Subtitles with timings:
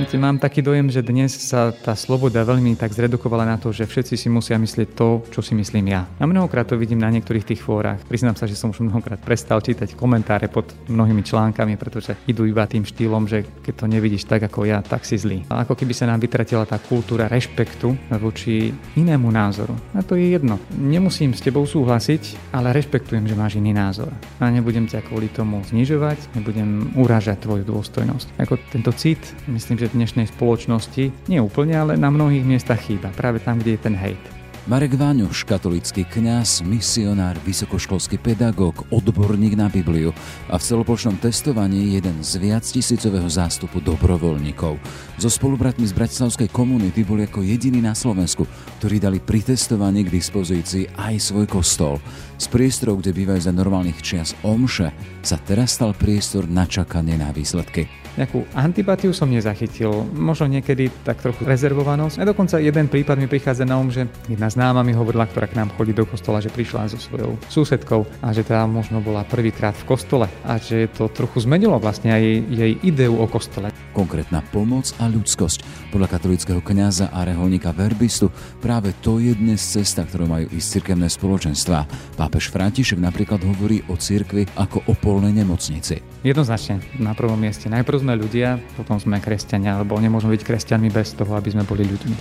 [0.00, 4.16] Mám taký dojem, že dnes sa tá sloboda veľmi tak zredukovala na to, že všetci
[4.16, 6.08] si musia myslieť to, čo si myslím ja.
[6.16, 8.00] A mnohokrát to vidím na niektorých tých fórach.
[8.08, 12.64] Priznám sa, že som už mnohokrát prestal čítať komentáre pod mnohými článkami, pretože idú iba
[12.64, 15.44] tým štýlom, že keď to nevidíš tak ako ja, tak si zlý.
[15.52, 19.76] A ako keby sa nám vytratila tá kultúra rešpektu voči inému názoru.
[19.92, 20.56] A to je jedno.
[20.80, 24.08] Nemusím s tebou súhlasiť, ale rešpektujem, že máš iný názor.
[24.40, 28.40] A nebudem ťa kvôli tomu znižovať, nebudem urážať tvoju dôstojnosť.
[28.40, 33.10] Ako tento cit, myslím, že v dnešnej spoločnosti, nie úplne, ale na mnohých miestach chýba,
[33.10, 34.22] práve tam, kde je ten hejt.
[34.68, 40.12] Marek Váňoš, katolický kňaz, misionár, vysokoškolský pedagóg, odborník na Bibliu
[40.52, 44.76] a v celoplošnom testovaní jeden z viac tisícového zástupu dobrovoľníkov.
[45.16, 48.44] So spolubratmi z bratislavskej komunity boli ako jediní na Slovensku,
[48.78, 51.96] ktorí dali pri testovaní k dispozícii aj svoj kostol.
[52.40, 57.28] Z priestorov, kde bývajú za normálnych čias omše, sa teraz stal priestor na čakanie na
[57.36, 57.84] výsledky.
[58.16, 62.18] Nejakú antipatiu som nezachytil, možno niekedy tak trochu rezervovanosť.
[62.18, 65.54] A dokonca jeden prípad mi prichádza na um, že jedna známa mi hovorila, ktorá k
[65.54, 69.76] nám chodí do kostola, že prišla so svojou susedkou a že tá možno bola prvýkrát
[69.76, 73.70] v kostole a že to trochu zmenilo vlastne aj jej ideu o kostole.
[73.94, 75.92] Konkrétna pomoc a ľudskosť.
[75.94, 81.06] Podľa katolického kňaza a reholníka verbistu práve to je dnes cesta, ktorou majú ísť cirkevné
[81.06, 81.86] spoločenstva.
[82.30, 85.98] Pápež František napríklad hovorí o cirkvi ako o polnej nemocnici.
[86.22, 87.66] Jednoznačne na prvom mieste.
[87.66, 91.82] Najprv sme ľudia, potom sme kresťania, lebo nemôžeme byť kresťanmi bez toho, aby sme boli
[91.90, 92.14] ľuďmi.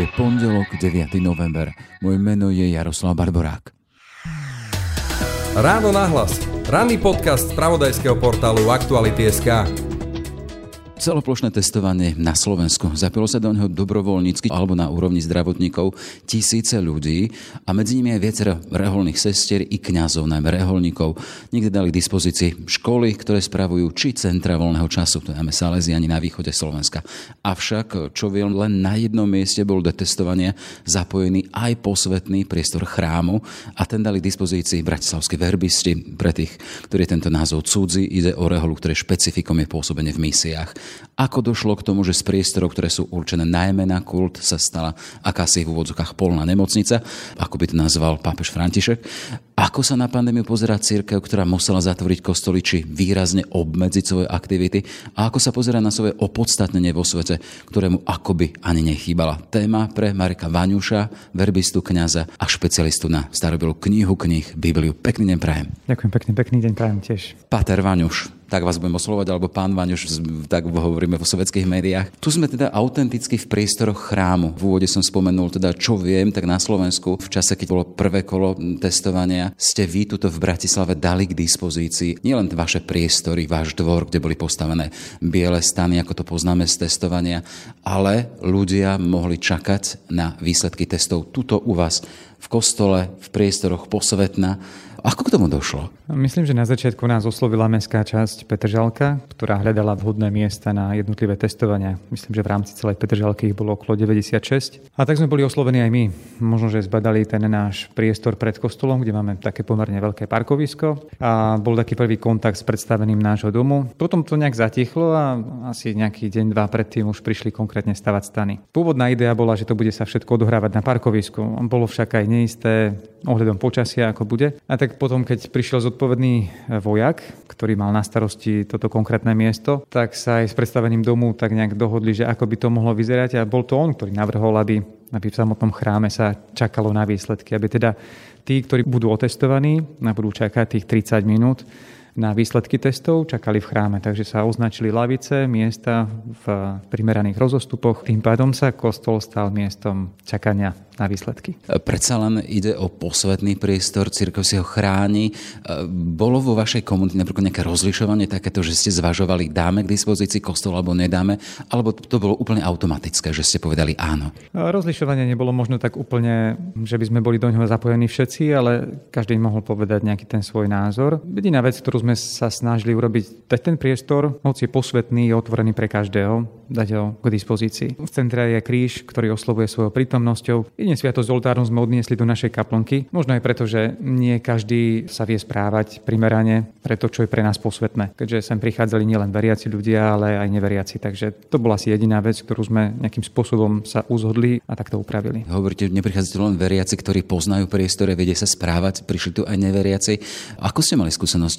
[0.00, 1.12] Je pondelok 9.
[1.20, 1.68] november.
[2.00, 3.76] Moje meno je Jaroslav Barborák.
[5.52, 6.32] Ráno nahlas.
[6.64, 9.68] Ranný podcast z pravodajského portálu Aktuality.sk.
[11.00, 12.92] Celoplošné testovanie na Slovensku.
[12.92, 15.96] Zapilo sa do neho dobrovoľnícky alebo na úrovni zdravotníkov
[16.28, 17.32] tisíce ľudí
[17.64, 21.16] a medzi nimi aj viacero reholných sestier i kňazov, najmä reholníkov.
[21.56, 26.20] Niekde dali k dispozícii školy, ktoré spravujú či centra voľného času, to je Salesiani na
[26.20, 27.00] východe Slovenska.
[27.48, 30.52] Avšak, čo viem, len na jednom mieste bol do testovania
[30.84, 33.40] zapojený aj posvetný priestor chrámu
[33.72, 35.96] a ten dali k dispozícii bratislavskí verbisti.
[35.96, 36.60] Pre tých,
[36.92, 40.89] ktorí tento názov cudzí, ide o reholu, ktoré špecifikom je pôsobenie v misiách.
[41.20, 44.96] Ako došlo k tomu, že z priestorov, ktoré sú určené najmä na kult, sa stala
[45.20, 47.04] akási v úvodzokách polná nemocnica,
[47.36, 49.04] ako by to nazval pápež František.
[49.60, 54.80] Ako sa na pandémiu pozerá církev, ktorá musela zatvoriť kostoly, či výrazne obmedziť svoje aktivity
[55.12, 57.36] a ako sa pozerá na svoje opodstatnenie vo svete,
[57.68, 59.36] ktorému akoby ani nechýbala.
[59.52, 64.96] Téma pre Marika Vaňuša, verbistu kňaza a špecialistu na starobilú knihu knih Bibliu.
[64.96, 65.68] Pekný deň prajem.
[65.84, 67.22] Ďakujem pekne, pekný deň prajem tiež.
[67.52, 70.18] Pater Vaňuš, tak vás budem oslovať, alebo pán Vaňuš,
[70.50, 72.10] tak hovoríme vo sovietských médiách.
[72.18, 74.58] Tu sme teda autenticky v priestoroch chrámu.
[74.58, 78.26] V úvode som spomenul teda, čo viem, tak na Slovensku v čase, keď bolo prvé
[78.26, 84.10] kolo testovania, ste vy tuto v Bratislave dali k dispozícii nielen vaše priestory, váš dvor,
[84.10, 84.90] kde boli postavené
[85.22, 87.46] biele stany, ako to poznáme z testovania,
[87.86, 92.02] ale ľudia mohli čakať na výsledky testov tuto u vás
[92.40, 94.58] v kostole, v priestoroch posvetna
[95.00, 95.88] ako k tomu došlo?
[96.10, 101.38] Myslím, že na začiatku nás oslovila mestská časť Petržalka, ktorá hľadala vhodné miesta na jednotlivé
[101.38, 101.96] testovania.
[102.10, 104.82] Myslím, že v rámci celej Petržalky ich bolo okolo 96.
[104.96, 106.04] A tak sme boli oslovení aj my.
[106.42, 111.18] Možno, že zbadali ten náš priestor pred kostolom, kde máme také pomerne veľké parkovisko.
[111.22, 113.86] A bol taký prvý kontakt s predstaveným nášho domu.
[113.94, 115.24] Potom to nejak zatichlo a
[115.70, 118.54] asi nejaký deň, dva predtým už prišli konkrétne stavať stany.
[118.74, 121.38] Pôvodná idea bola, že to bude sa všetko odohrávať na parkovisku.
[121.70, 122.72] Bolo však aj neisté
[123.28, 124.56] ohľadom počasia, ako bude.
[124.64, 126.46] A tak potom, keď prišiel zodpovedný e,
[126.80, 131.52] vojak, ktorý mal na starosti toto konkrétne miesto, tak sa aj s predstavením domu tak
[131.52, 133.38] nejak dohodli, že ako by to mohlo vyzerať.
[133.38, 134.80] A bol to on, ktorý navrhol, aby,
[135.12, 137.92] aby v samotnom chráme sa čakalo na výsledky, aby teda
[138.42, 141.62] tí, ktorí budú otestovaní a budú čakať tých 30 minút,
[142.18, 146.10] na výsledky testov, čakali v chráme, takže sa označili lavice, miesta
[146.44, 146.44] v
[146.90, 148.02] primeraných rozostupoch.
[148.02, 151.56] Tým pádom sa kostol stal miestom čakania na výsledky.
[151.64, 155.32] Predsa len ide o posvetný priestor, církev si ho chráni.
[155.88, 160.76] Bolo vo vašej komunite napríklad nejaké rozlišovanie takéto, že ste zvažovali, dáme k dispozícii kostol
[160.76, 161.40] alebo nedáme,
[161.72, 164.28] alebo to bolo úplne automatické, že ste povedali áno?
[164.52, 169.40] Rozlišovanie nebolo možno tak úplne, že by sme boli do neho zapojení všetci, ale každý
[169.40, 171.24] mohol povedať nejaký ten svoj názor.
[171.24, 175.74] Jediná vec, ktorú sme sa snažili urobiť, dať ten priestor, hoci je posvetný, je otvorený
[175.74, 177.98] pre každého, dať ho k dispozícii.
[177.98, 180.78] V centre je kríž, ktorý oslovuje svojou prítomnosťou.
[180.78, 183.10] Jedine sviatosť oltárnu sme odniesli do našej kaplnky.
[183.10, 187.42] Možno aj preto, že nie každý sa vie správať primerane pre to, čo je pre
[187.42, 188.14] nás posvetné.
[188.14, 191.02] Keďže sem prichádzali nielen veriaci ľudia, ale aj neveriaci.
[191.02, 195.42] Takže to bola asi jediná vec, ktorú sme nejakým spôsobom sa uzhodli a takto upravili.
[195.50, 200.22] Hovoríte, neprichádzate len veriaci, ktorí poznajú priestore, vedia sa správať, prišli tu aj neveriaci.
[200.62, 201.58] Ako ste mali skúsenosť?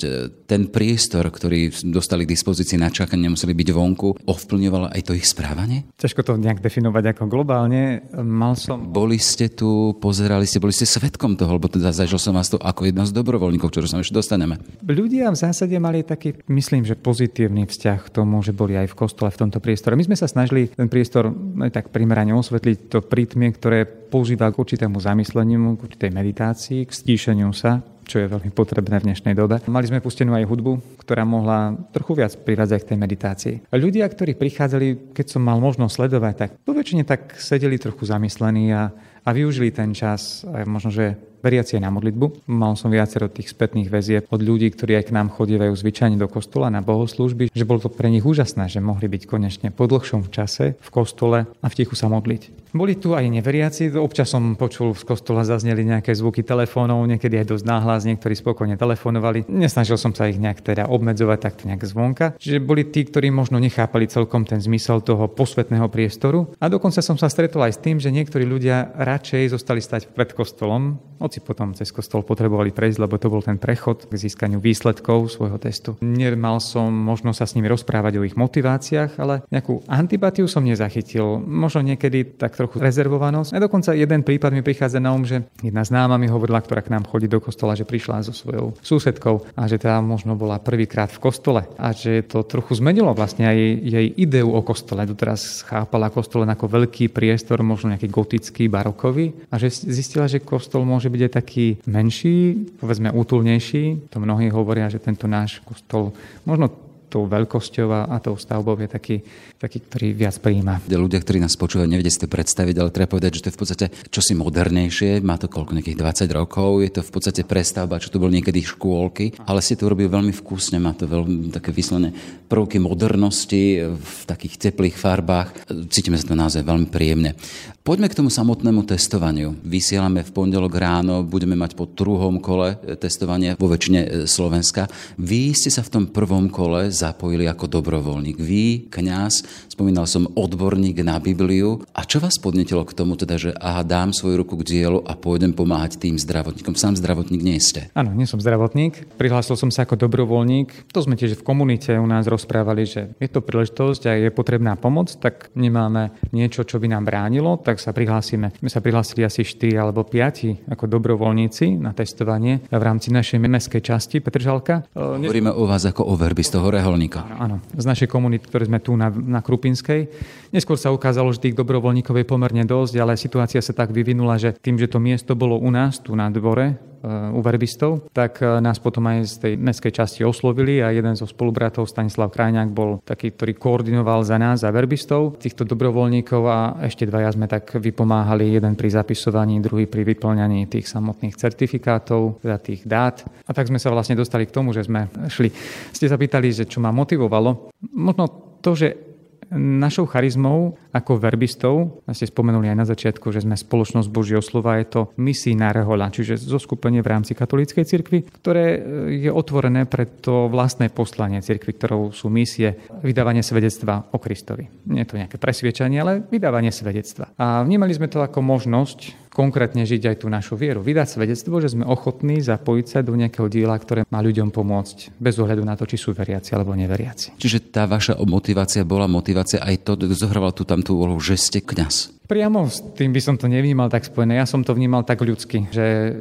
[0.52, 5.24] Ten priestor, ktorý dostali k dispozícii na čakanie, museli byť vonku, ovplyvňovalo aj to ich
[5.24, 5.88] správanie?
[5.96, 8.04] Ťažko to nejak definovať ako globálne.
[8.12, 8.92] Mal som...
[8.92, 12.60] Boli ste tu, pozerali ste, boli ste svetkom toho, lebo teda zažil som vás to
[12.60, 14.60] ako jedna z dobrovoľníkov, ktorú sa ešte dostaneme.
[14.84, 18.98] Ľudia v zásade mali taký, myslím, že pozitívny vzťah k tomu, že boli aj v
[18.98, 19.96] kostole v tomto priestore.
[19.96, 21.32] My sme sa snažili ten priestor
[21.64, 26.92] aj tak primerane osvetliť to prítmie, ktoré používa k určitému zamysleniu, k určitej meditácii, k
[26.92, 27.80] stíšeniu sa,
[28.12, 29.64] čo je veľmi potrebné v dnešnej dobe.
[29.72, 33.56] Mali sme pustenú aj hudbu, ktorá mohla trochu viac privádzať k tej meditácii.
[33.72, 38.76] Ľudia, ktorí prichádzali, keď som mal možnosť sledovať, tak po väčšine tak sedeli trochu zamyslení
[38.76, 38.92] a,
[39.24, 42.48] a využili ten čas, možno, že veriaci aj na modlitbu.
[42.48, 46.30] Mal som viacero tých spätných väzieb od ľudí, ktorí aj k nám chodívajú zvyčajne do
[46.32, 50.30] kostola na bohoslúžby, že bolo to pre nich úžasné, že mohli byť konečne po dlhšom
[50.30, 52.62] čase v kostole a v tichu sa modliť.
[52.72, 57.52] Boli tu aj neveriaci, občas som počul v kostola zazneli nejaké zvuky telefónov, niekedy aj
[57.52, 59.44] dosť náhlas, niektorí spokojne telefonovali.
[59.52, 62.40] Nesnažil som sa ich nejak teda obmedzovať takto nejak zvonka.
[62.40, 66.56] Čiže boli tí, ktorí možno nechápali celkom ten zmysel toho posvetného priestoru.
[66.64, 70.32] A dokonca som sa stretol aj s tým, že niektorí ľudia radšej zostali stať pred
[70.32, 70.96] kostolom,
[71.32, 75.56] hoci potom cez kostol potrebovali prejsť, lebo to bol ten prechod k získaniu výsledkov svojho
[75.64, 75.96] testu.
[76.04, 81.40] Nemal som možnosť sa s nimi rozprávať o ich motiváciách, ale nejakú antipatiu som nezachytil.
[81.40, 83.56] Možno niekedy tak trochu rezervovanosť.
[83.56, 86.92] A dokonca jeden prípad mi prichádza na um, že jedna známa mi hovorila, ktorá k
[86.92, 91.08] nám chodí do kostola, že prišla so svojou susedkou a že tá možno bola prvýkrát
[91.16, 93.56] v kostole a že to trochu zmenilo vlastne aj
[93.88, 95.08] jej ideu o kostole.
[95.08, 100.84] Doteraz chápala kostole ako veľký priestor, možno nejaký gotický, barokový a že zistila, že kostol
[100.84, 104.10] môže byť aj taký menší, povedzme útulnejší.
[104.12, 106.12] To mnohí hovoria, že tento náš kostol
[106.44, 109.20] možno tou veľkosťou a tou stavbou je taký,
[109.60, 110.80] taký ktorý viac príjma.
[110.88, 113.60] Ľudia, ktorí nás počúvajú, nevedia si to predstaviť, ale treba povedať, že to je v
[113.60, 118.08] podstate čosi modernejšie, má to koľko, nejakých 20 rokov, je to v podstate prestavba, čo
[118.08, 122.16] tu bol niekedy škôlky, ale si to robí veľmi vkusne, má to veľmi také vyslovene
[122.48, 125.68] prvky modernosti v takých teplých farbách.
[125.92, 127.36] Cítime sa to naozaj veľmi príjemne.
[127.82, 129.58] Poďme k tomu samotnému testovaniu.
[129.66, 134.86] Vysielame v pondelok ráno, budeme mať po druhom kole testovania vo väčšine Slovenska.
[135.18, 138.38] Vy ste sa v tom prvom kole zapojili ako dobrovoľník.
[138.38, 141.82] Vy, kňaz, spomínal som odborník na Bibliu.
[141.98, 145.18] A čo vás podnetilo k tomu, teda, že aha, dám svoju ruku k dielu a
[145.18, 146.78] pôjdem pomáhať tým zdravotníkom?
[146.78, 147.90] Sám zdravotník nie ste.
[147.98, 149.18] Áno, nie som zdravotník.
[149.18, 150.94] Prihlásil som sa ako dobrovoľník.
[150.94, 154.78] To sme tiež v komunite u nás rozprávali, že je to príležitosť a je potrebná
[154.78, 158.54] pomoc, tak nemáme niečo, čo by nám bránilo, tak sa prihlásime.
[158.62, 163.82] My sa prihlásili asi 4 alebo 5 ako dobrovoľníci na testovanie v rámci našej mestskej
[163.82, 164.86] časti Petržalka.
[164.94, 167.24] Hovoríme o vás ako o verbi z toho reholníka.
[167.40, 170.12] Áno, z našej komunity, ktoré sme tu na, na Krupinskej.
[170.52, 174.52] Neskôr sa ukázalo, že tých dobrovoľníkov je pomerne dosť, ale situácia sa tak vyvinula, že
[174.52, 176.92] tým, že to miesto bolo u nás, tu na dvore,
[177.34, 181.26] u verbistov, tak e, nás potom aj z tej mestskej časti oslovili a jeden zo
[181.26, 187.10] spolubratov, Stanislav Krajňák, bol taký, ktorý koordinoval za nás, za verbistov, týchto dobrovoľníkov a ešte
[187.10, 192.86] dvaja sme tak vypomáhali, jeden pri zapisovaní, druhý pri vyplňaní tých samotných certifikátov, teda tých
[192.86, 193.26] dát.
[193.50, 195.50] A tak sme sa vlastne dostali k tomu, že sme šli.
[195.90, 197.74] Ste sa pýtali, že čo ma motivovalo.
[197.98, 198.30] Možno
[198.62, 199.11] to, že
[199.52, 204.80] Našou charizmou ako verbistov, a ste spomenuli aj na začiatku, že sme spoločnosť Božieho slova,
[204.80, 208.80] je to misijná rehoľa, čiže zoskupenie v rámci katolíckej cirkvi, ktoré
[209.12, 214.72] je otvorené pre to vlastné poslanie cirkvi, ktorou sú misie vydávanie svedectva o Kristovi.
[214.88, 217.36] Nie je to nejaké presviečanie, ale vydávanie svedectva.
[217.36, 220.84] A vnímali sme to ako možnosť konkrétne žiť aj tú našu vieru.
[220.84, 225.40] Vydať svedectvo, že sme ochotní zapojiť sa do nejakého diela, ktoré má ľuďom pomôcť, bez
[225.40, 227.40] ohľadu na to, či sú veriaci alebo neveriaci.
[227.40, 232.12] Čiže tá vaša motivácia bola motivácia aj to, zohrával tú úlohu, že ste kňaz.
[232.28, 234.40] Priamo s tým by som to nevnímal tak spojené.
[234.40, 236.16] Ja som to vnímal tak ľudsky, že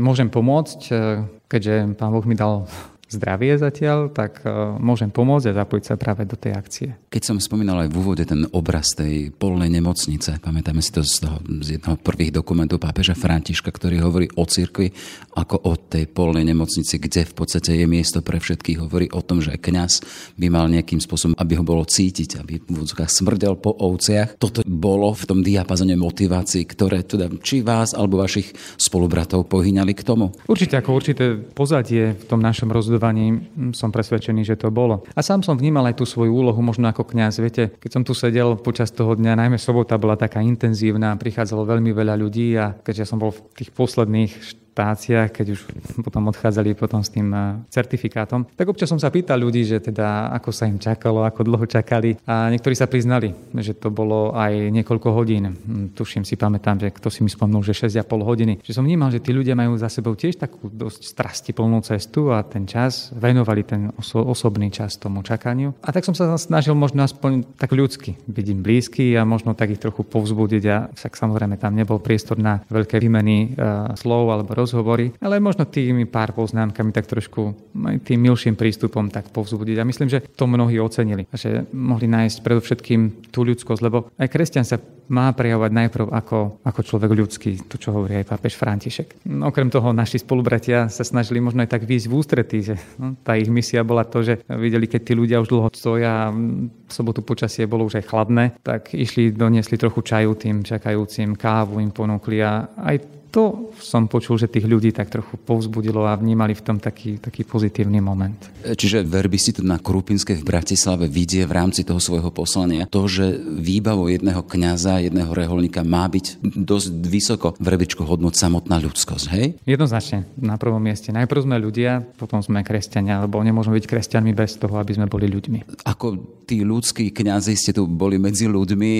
[0.00, 0.80] môžem pomôcť,
[1.48, 2.68] keďže pán Boh mi dal
[3.08, 6.88] zdravie zatiaľ, tak e, môžem pomôcť a zapojiť sa práve do tej akcie.
[7.08, 11.24] Keď som spomínal aj v úvode ten obraz tej polnej nemocnice, pamätáme si to z,
[11.24, 14.90] toho, z jedného prvých dokumentov pápeža Františka, ktorý hovorí o cirkvi
[15.38, 18.82] ako o tej polnej nemocnici, kde v podstate je miesto pre všetkých.
[18.82, 19.92] Hovorí o tom, že kňaz
[20.36, 24.40] by mal nejakým spôsobom, aby ho bolo cítiť, aby v úvodzokách smrdel po ovciach.
[24.40, 30.02] Toto bolo v tom diapazone motivácií, ktoré teda či vás alebo vašich spolubratov pohyňali k
[30.02, 30.34] tomu?
[30.50, 35.04] Určite ako určité pozadie v tom našom rozhodovaní rozhodovaní hm, som presvedčený, že to bolo.
[35.12, 37.44] A sám som vnímal aj tú svoju úlohu, možno ako kňaz.
[37.44, 41.92] Viete, keď som tu sedel počas toho dňa, najmä sobota bola taká intenzívna, prichádzalo veľmi
[41.92, 44.32] veľa ľudí a keďže som bol v tých posledných
[44.74, 45.60] stáciách, keď už
[46.02, 48.50] potom odchádzali potom s tým eh, certifikátom.
[48.58, 52.18] Tak občas som sa pýtal ľudí, že teda ako sa im čakalo, ako dlho čakali
[52.26, 55.54] a niektorí sa priznali, že to bolo aj niekoľko hodín.
[55.54, 58.58] Hm, tuším si, pamätám, že kto si mi spomnul, že 6,5 hodiny.
[58.66, 62.42] Že som vnímal, že tí ľudia majú za sebou tiež takú dosť strastiplnú cestu a
[62.42, 65.78] ten čas venovali ten oso- osobný čas tomu čakaniu.
[65.86, 69.70] A tak som sa snažil možno aspoň tak ľudsky byť im blízky a možno tak
[69.70, 74.63] ich trochu povzbudiť a však samozrejme tam nebol priestor na veľké výmeny uh, slov alebo
[74.64, 77.52] rozhovory, ale možno tými pár poznámkami tak trošku
[77.84, 79.76] aj tým milším prístupom tak povzbudiť.
[79.78, 84.64] A myslím, že to mnohí ocenili, že mohli nájsť predovšetkým tú ľudskosť, lebo aj kresťan
[84.64, 89.28] sa má prejavovať najprv ako, ako človek ľudský, to čo hovorí aj pápež František.
[89.28, 93.12] No, okrem toho naši spolubratia sa snažili možno aj tak výjsť v ústretí, že no,
[93.20, 97.20] tá ich misia bola to, že videli, keď tí ľudia už dlho stoja, v sobotu
[97.20, 102.40] počasie bolo už aj chladné, tak išli, doniesli trochu čaju tým čakajúcim, kávu im ponúkli
[102.40, 106.78] a aj to som počul, že tých ľudí tak trochu povzbudilo a vnímali v tom
[106.78, 108.38] taký, taký pozitívny moment.
[108.62, 109.02] Čiže
[109.34, 114.06] si to na Krupinskej v Bratislave vidie v rámci toho svojho poslania to, že výbavou
[114.06, 119.58] jedného kňaza, jedného reholníka má byť dosť vysoko v rebičku hodnot samotná ľudskosť, hej?
[119.66, 121.10] Jednoznačne, na prvom mieste.
[121.10, 125.26] Najprv sme ľudia, potom sme kresťania, lebo nemôžeme byť kresťanmi bez toho, aby sme boli
[125.26, 125.82] ľuďmi.
[125.82, 126.06] Ako
[126.46, 128.92] tí ľudskí kňazi ste tu boli medzi ľuďmi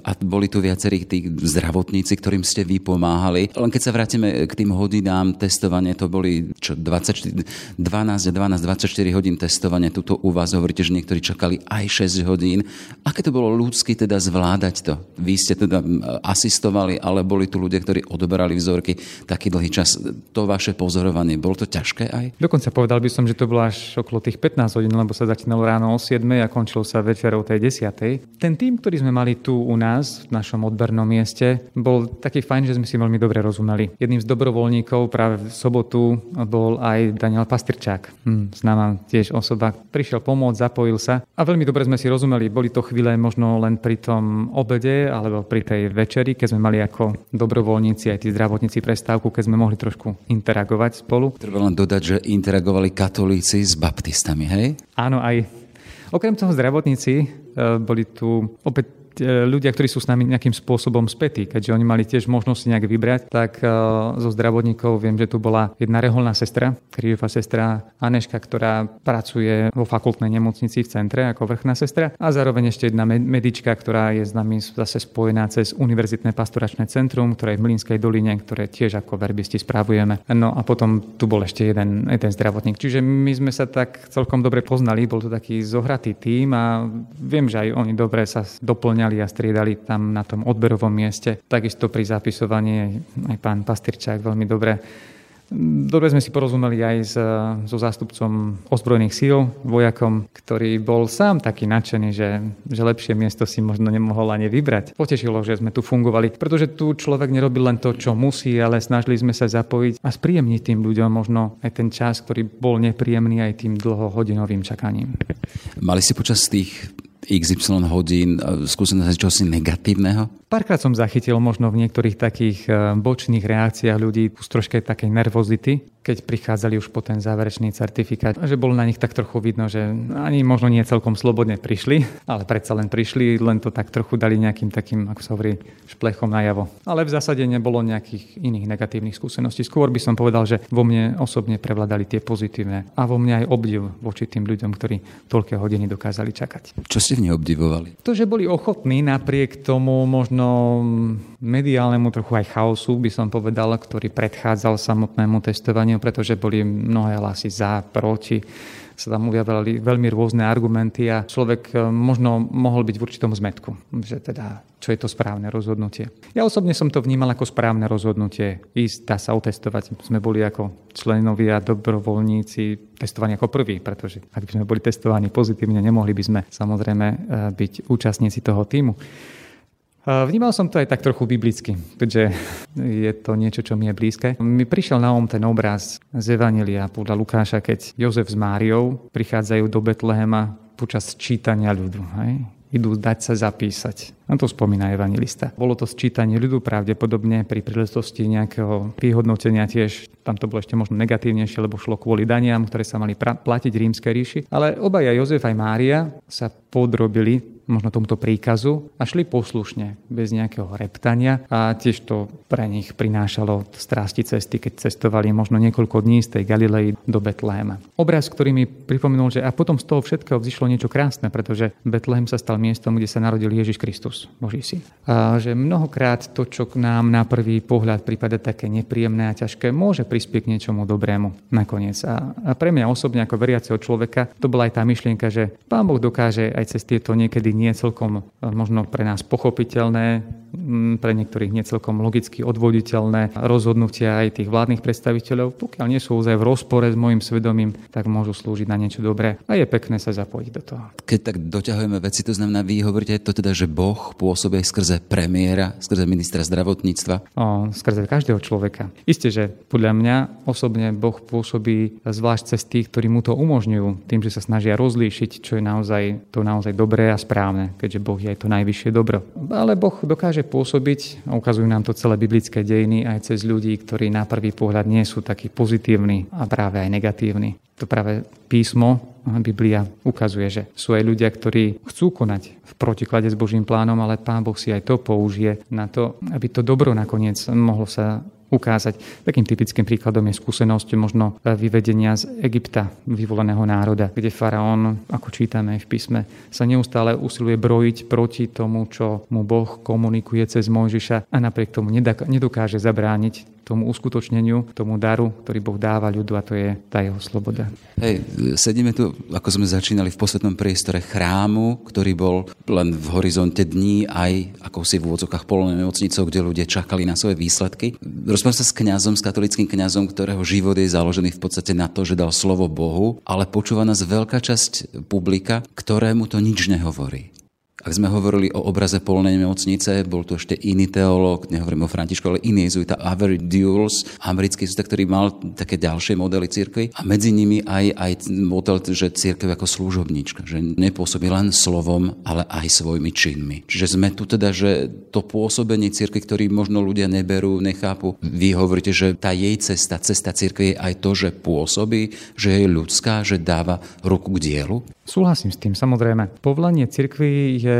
[0.00, 3.52] a boli tu viacerí tí zdravotníci, ktorým ste vy pomáhali.
[3.52, 7.34] Len keď keď sa vrátime k tým hodinám testovania, to boli čo, 24,
[7.74, 9.90] 12 12, 24 hodín testovania.
[9.90, 12.62] Tuto u vás hovoríte, že niektorí čakali aj 6 hodín.
[13.02, 14.94] Aké to bolo ľudsky teda zvládať to?
[15.18, 15.82] Vy ste teda
[16.22, 18.94] asistovali, ale boli tu ľudia, ktorí odoberali vzorky
[19.26, 19.98] taký dlhý čas.
[20.30, 22.38] To vaše pozorovanie, bolo to ťažké aj?
[22.38, 25.66] Dokonca povedal by som, že to bolo až okolo tých 15 hodín, lebo sa začínalo
[25.66, 28.38] ráno o 7 a končilo sa večer o tej 10.
[28.38, 32.70] Ten tým, ktorý sme mali tu u nás, v našom odbernom mieste, bol taký fajn,
[32.70, 33.96] že sme si veľmi dobre rozumeli konali.
[33.96, 39.72] Jedným z dobrovoľníkov práve v sobotu bol aj Daniel Pastrčák, hm, známa tiež osoba.
[39.72, 42.52] Prišiel pomôcť, zapojil sa a veľmi dobre sme si rozumeli.
[42.52, 46.84] Boli to chvíle možno len pri tom obede alebo pri tej večeri, keď sme mali
[46.84, 51.32] ako dobrovoľníci aj tí zdravotníci prestávku, keď sme mohli trošku interagovať spolu.
[51.40, 54.66] Treba len dodať, že interagovali katolíci s baptistami, hej?
[55.00, 55.64] Áno, aj
[56.12, 57.26] Okrem toho zdravotníci e,
[57.80, 62.30] boli tu opäť ľudia, ktorí sú s nami nejakým spôsobom spätí, keďže oni mali tiež
[62.30, 63.66] možnosť nejak vybrať, tak e,
[64.16, 69.84] zo zdravotníkov viem, že tu bola jedna reholná sestra, krížová sestra Aneška, ktorá pracuje vo
[69.84, 74.32] fakultnej nemocnici v centre ako vrchná sestra a zároveň ešte jedna medička, ktorá je s
[74.32, 79.18] nami zase spojená cez Univerzitné pastoračné centrum, ktoré je v Mlínskej doline, ktoré tiež ako
[79.18, 80.22] verbisti správujeme.
[80.32, 82.78] No a potom tu bol ešte jeden, jeden zdravotník.
[82.78, 86.86] Čiže my sme sa tak celkom dobre poznali, bol to taký zohratý tým a
[87.18, 91.42] viem, že aj oni dobre sa doplňali doplňali a striedali tam na tom odberovom mieste.
[91.42, 94.72] Takisto pri zapisovaní aj pán Pastyrčák veľmi dobre
[95.52, 97.14] Dobre sme si porozumeli aj s,
[97.68, 102.40] so zástupcom ozbrojených síl, vojakom, ktorý bol sám taký nadšený, že,
[102.72, 104.96] že lepšie miesto si možno nemohol ani vybrať.
[104.96, 109.20] Potešilo, že sme tu fungovali, pretože tu človek nerobil len to, čo musí, ale snažili
[109.20, 113.60] sme sa zapojiť a spríjemniť tým ľuďom možno aj ten čas, ktorý bol nepríjemný aj
[113.60, 115.20] tým dlhohodinovým čakaním.
[115.84, 120.26] Mali si počas tých XY hodín skúsenosť čosi negatívneho?
[120.52, 125.80] Párkrát som zachytil možno v niektorých takých e, bočných reakciách ľudí z troške takej nervozity,
[126.04, 129.80] keď prichádzali už po ten záverečný certifikát, že bolo na nich tak trochu vidno, že
[130.12, 134.36] ani možno nie celkom slobodne prišli, ale predsa len prišli, len to tak trochu dali
[134.36, 135.56] nejakým takým, ako sa hovorí,
[135.88, 136.68] šplechom najavo.
[136.84, 139.64] Ale v zásade nebolo nejakých iných negatívnych skúseností.
[139.64, 143.48] Skôr by som povedal, že vo mne osobne prevládali tie pozitívne a vo mne aj
[143.48, 144.96] obdiv voči tým ľuďom, ktorí
[145.32, 146.84] toľké hodiny dokázali čakať.
[146.90, 148.00] Čo ste v nej obdivovali?
[148.02, 150.80] To, že boli ochotní napriek tomu možno
[151.40, 157.48] mediálnemu trochu aj chaosu, by som povedal, ktorý predchádzal samotnému testovaniu pretože boli mnohé hlasy
[157.48, 158.42] za, proti
[159.02, 163.74] sa tam objavili veľmi rôzne argumenty a človek e, možno mohol byť v určitom zmetku,
[164.06, 166.10] že teda čo je to správne rozhodnutie.
[166.34, 168.58] Ja osobne som to vnímal ako správne rozhodnutie.
[168.74, 169.94] Ísť, dá sa otestovať.
[170.02, 175.78] Sme boli ako členovia, dobrovoľníci testovaní ako prví, pretože ak by sme boli testovaní pozitívne,
[175.78, 177.16] nemohli by sme samozrejme e,
[177.54, 178.94] byť účastníci toho týmu.
[180.02, 182.34] Vnímal som to aj tak trochu biblicky, keďže
[182.74, 184.28] je to niečo, čo mi je blízke.
[184.42, 189.64] Mi prišiel na om ten obraz z Evanelia podľa Lukáša, keď Jozef s Máriou prichádzajú
[189.70, 192.02] do Betlehema počas čítania ľudu.
[192.18, 192.42] Hej?
[192.72, 194.16] Idú dať sa zapísať.
[194.26, 195.52] A A to spomína evangelista.
[195.60, 200.08] Bolo to sčítanie ľudu pravdepodobne pri príležitosti nejakého vyhodnotenia tiež.
[200.24, 204.12] Tam to bolo ešte možno negatívnejšie, lebo šlo kvôli daniam, ktoré sa mali platiť rímskej
[204.16, 204.40] ríši.
[204.48, 210.74] Ale obaja Jozef aj Mária sa podrobili možno tomuto príkazu a šli poslušne, bez nejakého
[210.74, 216.38] reptania a tiež to pre nich prinášalo strasti cesty, keď cestovali možno niekoľko dní z
[216.38, 217.78] tej Galilei do Betléma.
[217.96, 222.26] Obraz, ktorý mi pripomenul, že a potom z toho všetkého vzýšlo niečo krásne, pretože Betlehem
[222.26, 224.82] sa stal miestom, kde sa narodil Ježiš Kristus, Boží syn.
[225.06, 229.70] A že mnohokrát to, čo k nám na prvý pohľad prípada také nepríjemné a ťažké,
[229.70, 232.02] môže prispieť k niečomu dobrému nakoniec.
[232.04, 236.00] A, pre mňa osobne ako veriaceho človeka to bola aj tá myšlienka, že Pán Boh
[236.00, 240.24] dokáže aj cez tieto niekedy nie celkom e, možno pre nás pochopiteľné,
[241.00, 246.36] pre niektorých nie celkom logicky odvoditeľné rozhodnutia aj tých vládnych predstaviteľov, pokiaľ nie sú ozaj
[246.36, 250.12] v rozpore s môjim svedomím, tak môžu slúžiť na niečo dobré a je pekné sa
[250.12, 250.84] zapojiť do toho.
[251.08, 255.72] Keď tak doťahujeme veci, to znamená, vy hovoríte to teda, že Boh pôsobí skrze premiéra,
[255.80, 257.32] skrze ministra zdravotníctva?
[257.32, 258.92] O, skrze každého človeka.
[259.08, 264.20] Isté, že podľa mňa osobne Boh pôsobí zvlášť cez tých, ktorí mu to umožňujú, tým,
[264.20, 268.30] že sa snažia rozlíšiť, čo je naozaj to naozaj dobré a správne, keďže Boh je
[268.30, 269.26] aj to najvyššie dobro.
[269.50, 274.14] Ale Boh dokáže pôsobiť, a ukazujú nám to celé biblické dejiny, aj cez ľudí, ktorí
[274.14, 277.58] na prvý pohľad nie sú takí pozitívni a práve aj negatívni.
[277.82, 283.34] To práve písmo, Biblia ukazuje, že sú aj ľudia, ktorí chcú konať v protiklade s
[283.34, 287.42] Božím plánom, ale Pán Boh si aj to použije na to, aby to dobro nakoniec
[287.50, 288.22] mohlo sa
[288.52, 289.24] ukázať.
[289.24, 295.80] Takým typickým príkladom je skúsenosť možno vyvedenia z Egypta, vyvoleného národa, kde faraón, ako čítame
[295.80, 296.20] v písme,
[296.52, 301.88] sa neustále usiluje brojiť proti tomu, čo mu Boh komunikuje cez Mojžiša a napriek tomu
[302.28, 307.18] nedokáže zabrániť tomu uskutočneniu, tomu daru, ktorý Boh dáva ľudu a to je tá jeho
[307.18, 307.70] sloboda.
[307.98, 308.22] Hej,
[308.58, 312.36] sedíme tu, ako sme začínali v posvetnom priestore chrámu, ktorý bol
[312.68, 317.18] len v horizonte dní aj ako si v úvodzokách polnou nemocnicou, kde ľudia čakali na
[317.18, 317.98] svoje výsledky.
[318.02, 322.06] Rozprávam sa s kňazom, s katolickým kňazom, ktorého život je založený v podstate na to,
[322.06, 327.31] že dal slovo Bohu, ale počúva nás veľká časť publika, ktorému to nič nehovorí.
[327.82, 332.30] Ak sme hovorili o obraze polnej nemocnice, bol tu ešte iný teológ, nehovorím o Františku,
[332.30, 337.34] ale iný jezuita, Avery Duels, americký jezuita, ktorý mal také ďalšie modely cirkvy a medzi
[337.34, 343.10] nimi aj, aj model, že cirkev ako služobníčka, že nepôsobí len slovom, ale aj svojimi
[343.10, 343.66] činmi.
[343.66, 348.94] Čiže sme tu teda, že to pôsobenie cirkvy, ktorý možno ľudia neberú, nechápu, vy hovoríte,
[348.94, 353.42] že tá jej cesta, cesta cirkvy je aj to, že pôsobí, že je ľudská, že
[353.42, 354.86] dáva ruku k dielu?
[355.02, 356.30] Súhlasím s tým, samozrejme.
[356.38, 357.71] Povolanie cirkvi je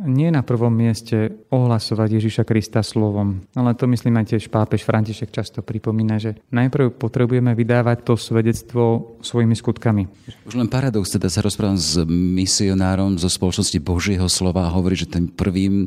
[0.00, 5.30] nie na prvom mieste ohlasovať Ježiša Krista slovom, ale to myslím aj tiež pápež František
[5.30, 10.02] často pripomína, že najprv potrebujeme vydávať to svedectvo svojimi skutkami.
[10.48, 15.10] Už len paradox, teda sa rozprávam s misionárom zo spoločnosti Božieho slova a hovorí, že
[15.10, 15.86] ten prvým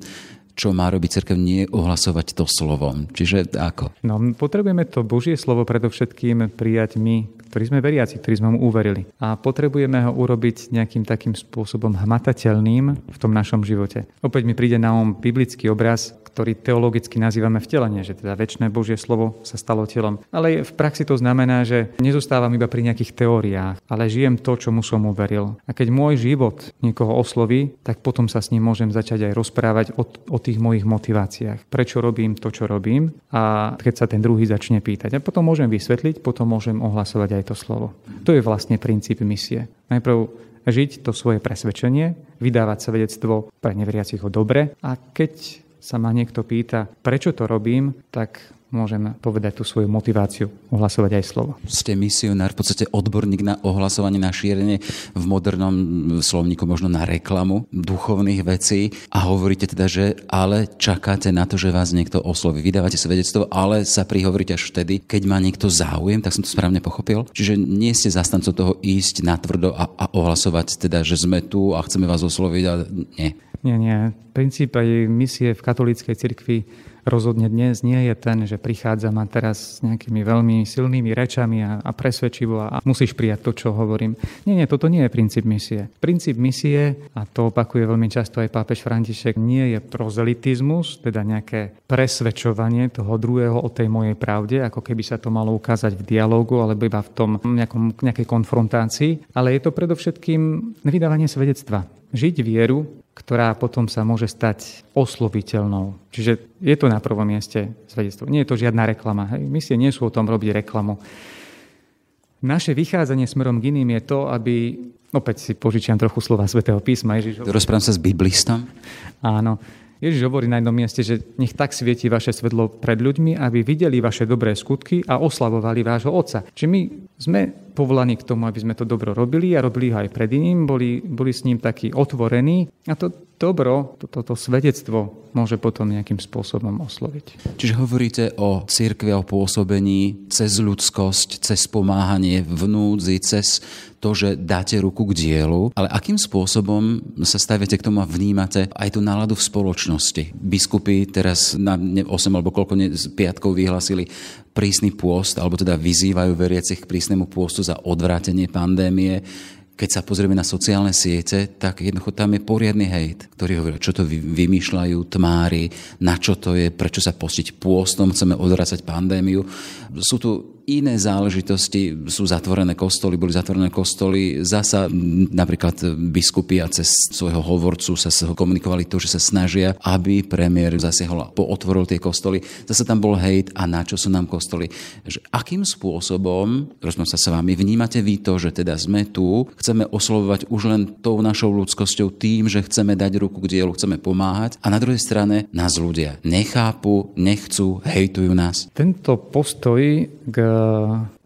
[0.53, 3.09] čo má robiť cirkev, nie ohlasovať to slovom.
[3.09, 3.93] Čiže ako?
[4.05, 9.09] No, potrebujeme to Božie slovo predovšetkým prijať my, ktorí sme veriaci, ktorí sme mu uverili.
[9.21, 14.05] A potrebujeme ho urobiť nejakým takým spôsobom hmatateľným v tom našom živote.
[14.21, 18.97] Opäť mi príde na um biblický obraz, ktorý teologicky nazývame vtelenie, že teda väčšie Božie
[18.97, 20.17] slovo sa stalo telom.
[20.33, 24.81] Ale v praxi to znamená, že nezostávam iba pri nejakých teóriách, ale žijem to, čomu
[24.81, 25.61] som uveril.
[25.69, 29.87] A keď môj život niekoho osloví, tak potom sa s ním môžem začať aj rozprávať
[29.93, 31.69] o, o tých mojich motiváciách.
[31.69, 35.17] Prečo robím to, čo robím a keď sa ten druhý začne pýtať.
[35.17, 37.93] A potom môžem vysvetliť, potom môžem ohlasovať aj to slovo.
[38.25, 39.69] To je vlastne princíp misie.
[39.93, 40.17] Najprv
[40.63, 46.47] žiť to svoje presvedčenie, vydávať svedectvo pre neveriacich o dobre a keď sa ma niekto
[46.47, 48.39] pýta, prečo to robím, tak
[48.73, 51.51] môžem povedať tú svoju motiváciu, ohlasovať aj slovo.
[51.69, 54.81] Ste misionár, v podstate odborník na ohlasovanie, na šírenie
[55.13, 55.75] v modernom
[56.25, 61.69] slovníku, možno na reklamu duchovných vecí a hovoríte teda, že ale čakáte na to, že
[61.69, 62.65] vás niekto osloví.
[62.65, 66.81] Vydávate svedectvo, ale sa prihovoríte až vtedy, keď má niekto záujem, tak som to správne
[66.81, 67.29] pochopil.
[67.29, 71.85] Čiže nie ste zastancom toho ísť natvrdo a, a ohlasovať teda, že sme tu a
[71.85, 72.83] chceme vás osloviť, ale
[73.21, 73.37] nie.
[73.63, 74.11] Nie, nie.
[74.35, 76.67] Princíp aj misie v katolíckej cirkvi
[77.03, 81.79] rozhodne dnes nie je ten, že prichádzam a teraz s nejakými veľmi silnými rečami a,
[81.83, 84.15] a presvedčivo a, a musíš prijať to, čo hovorím.
[84.47, 85.91] Nie, nie, toto nie je princíp misie.
[85.99, 91.75] Princíp misie, a to opakuje veľmi často aj pápež František, nie je prozelitizmus, teda nejaké
[91.87, 96.59] presvedčovanie toho druhého o tej mojej pravde, ako keby sa to malo ukázať v dialogu
[96.63, 100.41] alebo iba v tom nejakom, nejakej konfrontácii, ale je to predovšetkým
[100.87, 101.83] vydávanie svedectva.
[102.13, 105.93] Žiť vieru, ktorá potom sa môže stať osloviteľnou.
[106.09, 108.25] Čiže je to na prvom mieste svedectvo.
[108.25, 109.29] Nie je to žiadna reklama.
[109.37, 109.45] Hej.
[109.45, 110.97] Misie nie sú o tom robiť reklamu.
[112.43, 114.55] Naše vychádzanie smerom k iným je to, aby...
[115.13, 117.21] Opäť si požičiam trochu slova svätého písma.
[117.21, 117.45] Ježiš...
[117.45, 118.65] Rozprávam sa s biblistom?
[119.21, 119.61] Áno.
[120.01, 124.01] Ježiš hovorí na jednom mieste, že nech tak svieti vaše svetlo pred ľuďmi, aby videli
[124.01, 126.43] vaše dobré skutky a oslavovali vášho Otca.
[126.43, 126.81] Čiže my
[127.15, 127.41] sme
[127.73, 131.01] povolaní k tomu, aby sme to dobro robili a robili ho aj pred iným, boli,
[131.01, 133.11] boli s ním takí otvorení a to
[133.43, 137.57] dobro, toto to, to svedectvo môže potom nejakým spôsobom osloviť.
[137.59, 143.59] Čiže hovoríte o cirkvi, o pôsobení cez ľudskosť, cez pomáhanie v núdzi, cez
[143.97, 148.67] to, že dáte ruku k dielu, ale akým spôsobom sa staviate k tomu a vnímate
[148.75, 150.35] aj tú náladu v spoločnosti?
[150.35, 152.75] Biskupy teraz na 8 alebo koľko
[153.15, 154.11] piatkov vyhlasili
[154.53, 159.25] prísny pôst, alebo teda vyzývajú veriacich k prísnemu pôstu za odvrátenie pandémie
[159.73, 163.89] keď sa pozrieme na sociálne siete, tak jednoducho tam je poriadny hejt, ktorý hovorí, čo
[163.89, 165.65] to vymýšľajú tmári,
[166.05, 169.41] na čo to je, prečo sa postiť pôstom, chceme odvracať pandémiu.
[169.97, 174.87] Sú tu iné záležitosti, sú zatvorené kostoly, boli zatvorené kostoly, zasa
[175.33, 181.27] napríklad biskupy a cez svojho hovorcu sa komunikovali to, že sa snažia, aby premiér zasiahol
[181.27, 182.39] a pootvoril tie kostoly.
[182.63, 184.71] Zase tam bol hejt a na čo sú nám kostoly.
[185.03, 189.83] Že akým spôsobom, rozmám sa s vami, vnímate vy to, že teda sme tu, chceme
[189.91, 194.55] oslovovať už len tou našou ľudskosťou tým, že chceme dať ruku k dielu, chceme pomáhať
[194.63, 198.71] a na druhej strane nás ľudia nechápu, nechcú, hejtujú nás.
[198.71, 200.37] Tento postoj k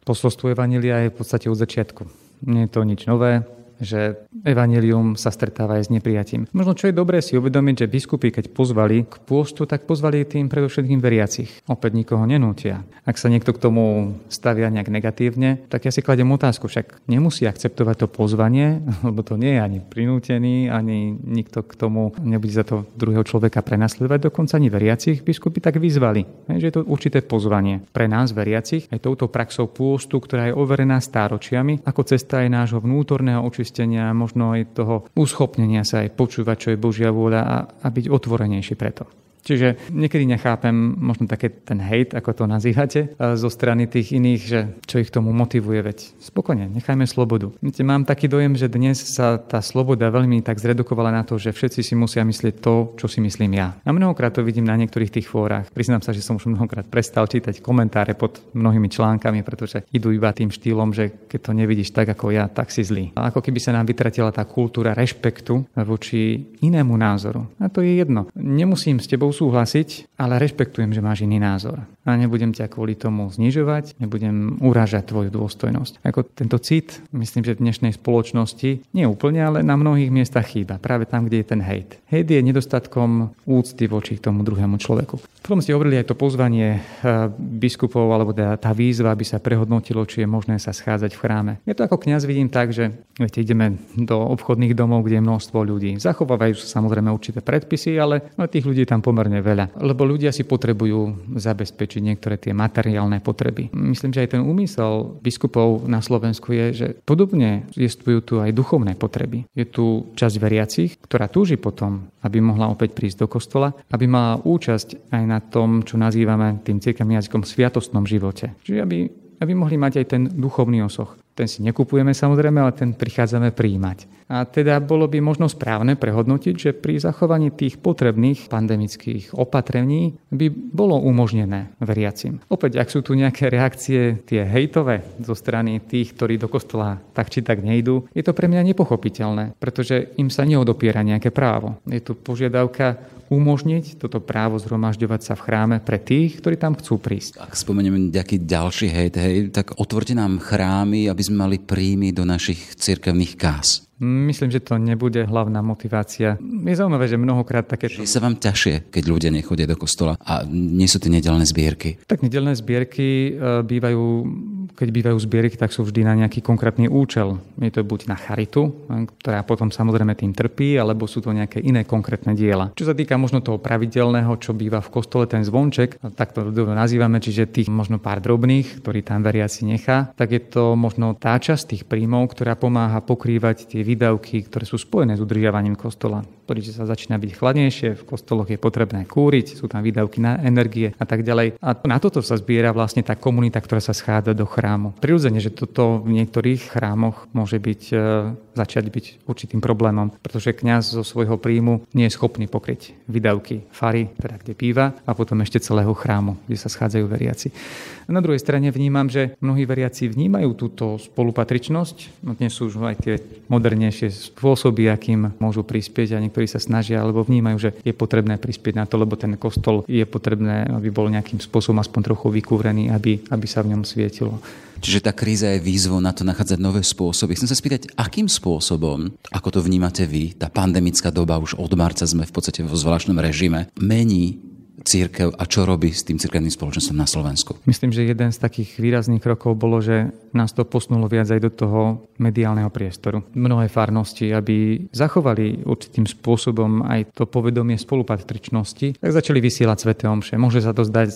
[0.06, 2.04] posolstvu Evanília je v podstate od začiatku.
[2.48, 3.44] Nie je to nič nové
[3.80, 6.50] že evanelium sa stretáva aj s neprijatím.
[6.52, 10.50] Možno čo je dobré si uvedomiť, že biskupy, keď pozvali k pôstu, tak pozvali tým
[10.50, 11.50] predovšetkým veriacich.
[11.70, 12.84] Opäť nikoho nenútia.
[13.06, 17.46] Ak sa niekto k tomu stavia nejak negatívne, tak ja si kladem otázku, však nemusí
[17.46, 22.66] akceptovať to pozvanie, lebo to nie je ani prinútený, ani nikto k tomu nebude za
[22.66, 26.26] to druhého človeka prenasledovať, dokonca ani veriacich biskupy tak vyzvali.
[26.50, 30.98] Že je to určité pozvanie pre nás, veriacich, aj touto praxou pôstu, ktorá je overená
[30.98, 36.56] stáročiami, ako cesta aj nášho vnútorného oči očistenia, možno aj toho uschopnenia sa aj počúvať,
[36.56, 39.27] čo je Božia vôľa a, a byť otvorenejší preto.
[39.48, 44.60] Čiže niekedy nechápem možno také ten hate, ako to nazývate, zo strany tých iných, že
[44.84, 47.56] čo ich tomu motivuje, veď spokojne, nechajme slobodu.
[47.64, 51.56] Viete, mám taký dojem, že dnes sa tá sloboda veľmi tak zredukovala na to, že
[51.56, 53.80] všetci si musia myslieť to, čo si myslím ja.
[53.88, 55.72] A mnohokrát to vidím na niektorých tých fórach.
[55.72, 60.36] Priznám sa, že som už mnohokrát prestal čítať komentáre pod mnohými článkami, pretože idú iba
[60.36, 63.16] tým štýlom, že keď to nevidíš tak ako ja, tak si zlý.
[63.16, 67.48] A ako keby sa nám vytratila tá kultúra rešpektu voči inému názoru.
[67.64, 68.28] A to je jedno.
[68.36, 71.86] Nemusím s tebou súhlasiť, ale rešpektujem, že máš iný názor.
[72.08, 76.02] A nebudem ťa kvôli tomu znižovať, nebudem urážať tvoju dôstojnosť.
[76.08, 80.80] Ako tento cit, myslím, že v dnešnej spoločnosti nie úplne, ale na mnohých miestach chýba.
[80.80, 82.00] Práve tam, kde je ten hejt.
[82.08, 85.20] Hejt je nedostatkom úcty voči tomu druhému človeku.
[85.44, 90.08] Potom ste hovorili aj to pozvanie eh, biskupov, alebo teda tá výzva, aby sa prehodnotilo,
[90.08, 91.54] či je možné sa schádzať v chráme.
[91.68, 95.60] Ja to ako kňaz vidím tak, že viete, ideme do obchodných domov, kde je množstvo
[95.60, 95.92] ľudí.
[96.00, 100.48] Zachovávajú sa samozrejme určité predpisy, ale tých ľudí tam pomerne pomerne veľa, lebo ľudia si
[100.48, 103.68] potrebujú zabezpečiť niektoré tie materiálne potreby.
[103.76, 108.96] Myslím, že aj ten úmysel biskupov na Slovensku je, že podobne existujú tu aj duchovné
[108.96, 109.44] potreby.
[109.52, 114.40] Je tu časť veriacich, ktorá túži potom, aby mohla opäť prísť do kostola, aby mala
[114.40, 118.56] účasť aj na tom, čo nazývame tým cirkevným jazykom sviatostnom živote.
[118.64, 119.00] Čiže aby
[119.38, 121.14] aby mohli mať aj ten duchovný osoch.
[121.38, 124.10] Ten si nekupujeme samozrejme, ale ten prichádzame príjmať.
[124.28, 130.50] A teda bolo by možno správne prehodnotiť, že pri zachovaní tých potrebných pandemických opatrení by
[130.52, 132.44] bolo umožnené veriacim.
[132.52, 137.32] Opäť, ak sú tu nejaké reakcie, tie hejtové zo strany tých, ktorí do kostola tak
[137.32, 141.80] či tak nejdú, je to pre mňa nepochopiteľné, pretože im sa neodopiera nejaké právo.
[141.88, 143.00] Je tu požiadavka
[143.32, 147.40] umožniť toto právo zhromažďovať sa v chráme pre tých, ktorí tam chcú prísť.
[147.40, 152.28] Ak spomenieme nejaký ďalší hejt, hej, tak otvorte nám chrámy, aby sme mali príjmy do
[152.28, 153.87] našich cirkevných kás.
[153.98, 156.38] Myslím, že to nebude hlavná motivácia.
[156.38, 157.90] Je zaujímavé, že mnohokrát také...
[157.90, 161.98] Je sa vám ťažšie, keď ľudia nechodia do kostola a nie sú tie nedelné zbierky?
[162.06, 164.04] Tak nedelné zbierky e, bývajú,
[164.78, 167.42] keď bývajú zbierky, tak sú vždy na nejaký konkrétny účel.
[167.58, 171.58] Je to buď na charitu, e, ktorá potom samozrejme tým trpí, alebo sú to nejaké
[171.66, 172.70] iné konkrétne diela.
[172.78, 177.18] Čo sa týka možno toho pravidelného, čo býva v kostole, ten zvonček, tak to nazývame,
[177.18, 181.74] čiže tých možno pár drobných, ktorý tam veriaci nechá, tak je to možno tá časť
[181.74, 186.28] tých príjmov, ktorá pomáha pokrývať tie výdavky, ktoré sú spojené s udržiavaním kostola.
[186.44, 190.92] Pretože sa začína byť chladnejšie, v kostoloch je potrebné kúriť, sú tam výdavky na energie
[191.00, 191.56] a tak ďalej.
[191.64, 194.92] A na toto sa zbiera vlastne tá komunita, ktorá sa schádza do chrámu.
[195.00, 197.98] Prirodzene, že toto v niektorých chrámoch môže byť, e,
[198.60, 204.12] začať byť určitým problémom, pretože kňaz zo svojho príjmu nie je schopný pokryť výdavky fary,
[204.20, 207.48] teda kde býva, a potom ešte celého chrámu, kde sa schádzajú veriaci.
[208.08, 212.24] Na druhej strane vnímam, že mnohí veriaci vnímajú túto spolupatričnosť.
[212.24, 213.16] No dnes sú už aj tie
[213.52, 218.42] moderné najmodernejšie spôsoby, akým môžu prispieť a niektorí sa snažia alebo vnímajú, že je potrebné
[218.42, 222.90] prispieť na to, lebo ten kostol je potrebné, aby bol nejakým spôsobom aspoň trochu vykúrený,
[222.90, 224.42] aby, aby sa v ňom svietilo.
[224.78, 227.34] Čiže tá kríza je výzvou na to nachádzať nové spôsoby.
[227.34, 232.06] Chcem sa spýtať, akým spôsobom, ako to vnímate vy, tá pandemická doba, už od marca
[232.06, 234.38] sme v podstate vo zvláštnom režime, mení
[234.84, 237.58] církev a čo robí s tým církevným spoločenstvom na Slovensku?
[237.66, 241.52] Myslím, že jeden z takých výrazných krokov bolo, že nás to posunulo viac aj do
[241.54, 241.82] toho
[242.22, 243.26] mediálneho priestoru.
[243.34, 250.38] Mnohé farnosti, aby zachovali určitým spôsobom aj to povedomie spolupatričnosti, tak začali vysielať sveté omše.
[250.38, 251.08] Môže sa to zdať,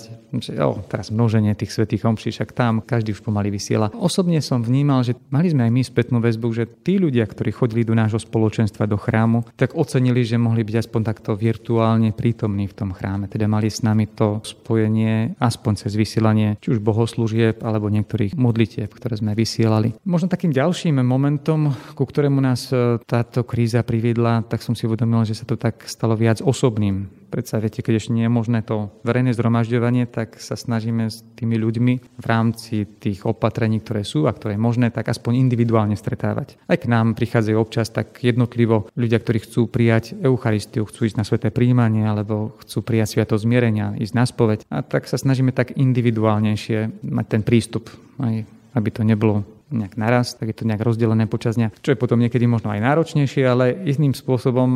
[0.41, 3.93] že o, teraz množenie tých svetých omší, však tam každý už pomaly vysiela.
[3.93, 7.83] Osobne som vnímal, že mali sme aj my spätnú väzbu, že tí ľudia, ktorí chodili
[7.85, 12.77] do nášho spoločenstva, do chrámu, tak ocenili, že mohli byť aspoň takto virtuálne prítomní v
[12.77, 13.27] tom chráme.
[13.27, 18.87] Teda mali s nami to spojenie aspoň cez vysielanie či už bohoslúžieb alebo niektorých modlitieb,
[18.87, 19.91] ktoré sme vysielali.
[20.07, 25.27] Možno takým ďalším momentom, ku ktorému nás e, táto kríza priviedla, tak som si uvedomil,
[25.27, 28.91] že sa to tak stalo viac osobným Predsa viete, keď ešte nie je možné to
[29.07, 34.35] verejné zhromažďovanie, tak sa snažíme s tými ľuďmi v rámci tých opatrení, ktoré sú a
[34.35, 36.59] ktoré je možné, tak aspoň individuálne stretávať.
[36.67, 41.23] Aj k nám prichádzajú občas tak jednotlivo ľudia, ktorí chcú prijať Eucharistiu, chcú ísť na
[41.23, 44.67] sveté príjmanie alebo chcú prijať sviato zmierenia, ísť na spoveď.
[44.67, 47.87] A tak sa snažíme tak individuálnejšie mať ten prístup,
[48.19, 48.43] aj
[48.75, 52.19] aby to nebolo nejak naraz, tak je to nejak rozdelené počas dňa, čo je potom
[52.19, 54.67] niekedy možno aj náročnejšie, ale iným spôsobom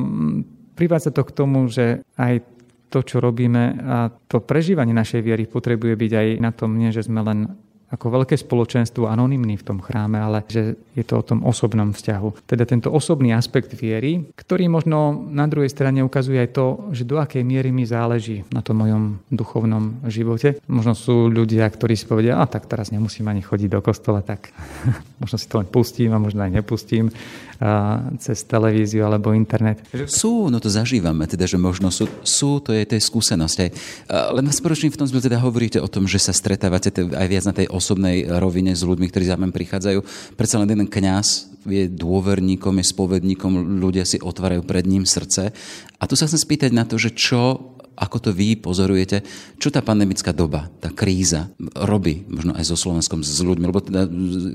[0.76, 2.44] privádza to k tomu, že aj
[2.94, 7.04] to, čo robíme a to prežívanie našej viery potrebuje byť aj na tom, nie že
[7.04, 7.40] sme len
[7.94, 12.50] ako veľké spoločenstvo anonymný v tom chráme, ale že je to o tom osobnom vzťahu.
[12.50, 17.22] Teda tento osobný aspekt viery, ktorý možno na druhej strane ukazuje aj to, že do
[17.22, 20.58] akej miery mi záleží na tom mojom duchovnom živote.
[20.66, 24.50] Možno sú ľudia, ktorí si povedia, a tak teraz nemusím ani chodiť do kostola, tak
[25.22, 27.14] možno si to len pustím a možno aj nepustím
[27.62, 29.86] a, cez televíziu alebo internet.
[30.10, 33.58] Sú, no to zažívame, teda, že možno sú, sú to je, to je skúsenosť.
[34.10, 37.54] Len vás v tom zmysle, teda hovoríte o tom, že sa stretávate aj viac na
[37.54, 40.00] tej osobnej rovine s ľuďmi, ktorí za mňa prichádzajú.
[40.40, 41.28] Predsa len jeden kňaz
[41.68, 45.52] je dôverníkom, je spovedníkom, ľudia si otvárajú pred ním srdce.
[46.00, 49.24] A tu sa chcem spýtať na to, že čo ako to vy pozorujete,
[49.56, 51.48] čo tá pandemická doba, tá kríza
[51.80, 54.04] robí možno aj so Slovenskom, s ľuďmi, lebo teda